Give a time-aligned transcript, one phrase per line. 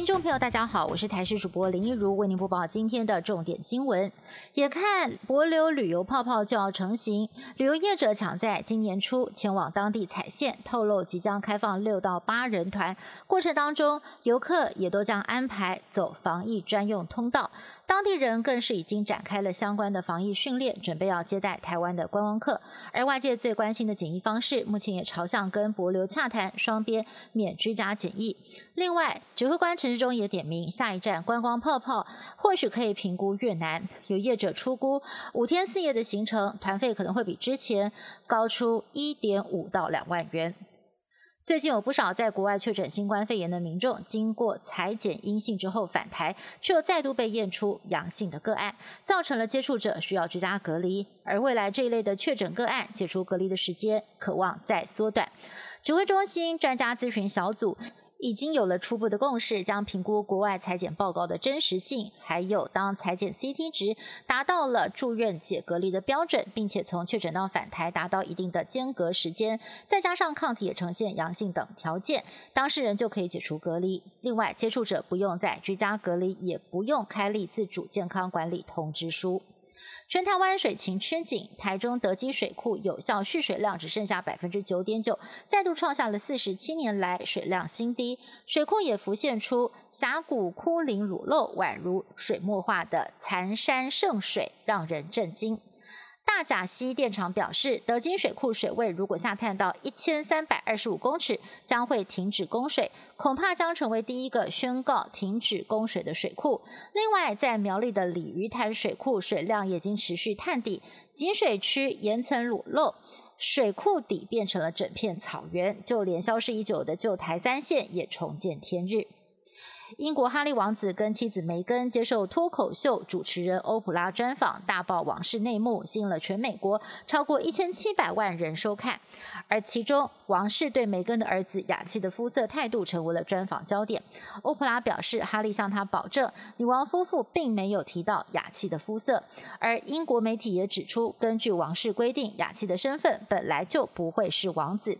[0.00, 4.10] 听众朋友，大家好，我是台视主播林一如，为您播报今天的重点新闻。
[4.54, 17.50] 眼看博流旅游泡泡就要成型，旅游业者抢在今年初前往当地踩线，透露即将开放六到八人团，过程当中游客也都将安排走防疫专用通道。
[17.84, 22.58] 当地人更是已经展开了相关的防疫训练，准备要接待台湾的观光客。
[22.92, 28.34] 而外界最关心的检疫方式，目前也朝向跟博流洽谈双边免居家检疫。
[28.76, 33.88] 另外，指挥官陈之中也点名，下一站观光泡泡或许可以评估越南。
[34.06, 35.02] 有业者出估，
[35.34, 37.90] 五天四夜的行程团费可能会比之前
[38.26, 40.54] 高出一点五到两万元。
[41.42, 51.04] 最近有不少在国外确诊新冠肺炎的民众，经过裁剪阴性之后返台，却又再度被验出阳性的个案，造成了接触者需要居家隔离。
[51.24, 55.28] 而未来这一类的确诊个案解除隔离的时间，渴望再缩短。
[55.82, 57.76] 指挥中心专家咨询小组。
[58.20, 63.96] 已经有了初步的共识，将评估国外裁剪报告的真实性，还有当裁剪 CT 值
[64.26, 74.02] 达到了住院解隔离的标准，并且从确诊到返台达到一定的间隔时间，再加上抗体也呈现阳性等条件，当事人就可以解除隔离。
[74.20, 79.40] 另外，接触者不用在居家隔离，也不用开立自主健康管理通知书。
[80.10, 88.18] 全台湾水情吃紧，台中德基水库有效蓄水量只剩下百分之九点九，再度创下了四十七年来水量新低。
[88.44, 95.56] 水库也浮现出峡谷枯林乳漏，宛如水墨画的残山剩水，让人震惊。
[96.32, 106.62] 大甲溪电厂表示，德金水库水位如果下探到一千三百二十五公尺，将会停止供水，恐怕将成为第一个宣告停止供水的水库。
[106.94, 110.80] 另外，在苗栗的鲤鱼潭水库水量已经持续探底，
[111.12, 112.94] 井水区岩层裸露，
[113.36, 119.08] 水库底变成了整片草原，就连消失已久的旧台三线也重见天日。
[119.96, 129.00] 英国哈利王子跟妻子梅根接受脱口秀主持人欧普拉专访，大爆往事内幕，吸引了全美国超过一千七百万人收看。
[129.48, 134.00] 而其中，王室对梅根的儿子雅契的肤色态度成为了专访焦点。
[134.42, 139.22] 欧普拉表示，哈利向他保证，女王夫妇并没有提到雅契的肤色。
[139.58, 144.96] 而英国媒体也指出，根据王室规定，雅契的身份本来就不会是王子。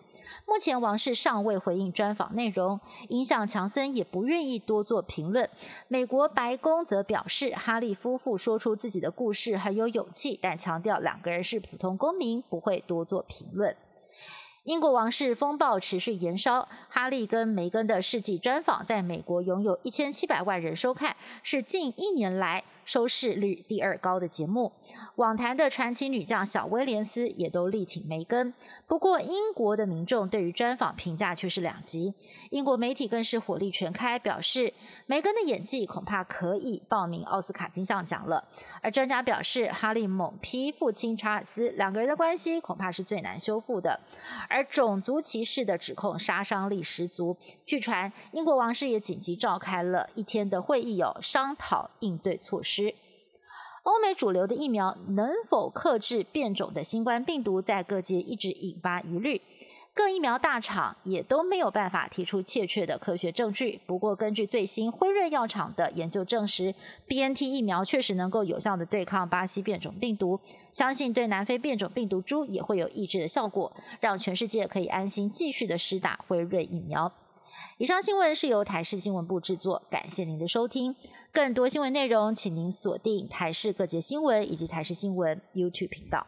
[0.46, 5.48] 目前王室尚未回应专访内容，影响强森也不愿意多做评论。
[5.88, 13.76] 美国白宫则表示，哈利夫妇说出自己的故事很有勇气，但强调两个人是普通公民，不会多做评论。
[14.64, 22.62] 英国王室风暴持续延烧，哈利跟梅根的世纪专访在美国拥有一千七百万人收看，是近一年来。
[22.90, 24.72] 收视率第二高的节目，
[25.14, 28.52] 网坛的传奇女将小威廉斯也都力挺梅根。
[28.88, 32.12] 不过，英国的民众对于专访评价却是两极。
[32.50, 34.74] 英国媒体更是火力全开，表示
[35.06, 38.42] 梅根的演技恐怕可以报名奥斯卡金像奖了。
[38.82, 44.00] 而专家表示，哈利猛批父亲查尔斯，两个人的关系恐怕是最难修复的。
[44.48, 47.36] 而种族歧视的指控杀伤力十足。
[47.64, 52.79] 据传，英国王室也紧急召开了一天的会议，有商讨应对措施。
[53.82, 59.41] 欧美主流的疫苗能否克制变种的新冠病毒，在各界一直引发疑虑。
[59.92, 63.80] 各疫苗大厂也都没有办法提出确切的科学证据。
[63.86, 66.74] 不过，根据最新辉瑞药厂的研究证实
[67.08, 70.41] ，BNT 疫苗确实能够有效的对抗巴西变种病毒，
[70.72, 77.12] 相信对南非变种病毒株也会有抑制的效果，让全世界可以安心继续的施打辉瑞疫苗。
[77.78, 80.94] 以上新闻是由台视新闻部制作，感谢您的收听。
[81.32, 86.26] 更多新闻内容，请您锁定台视各界新闻以及台视新闻 YouTube 频道。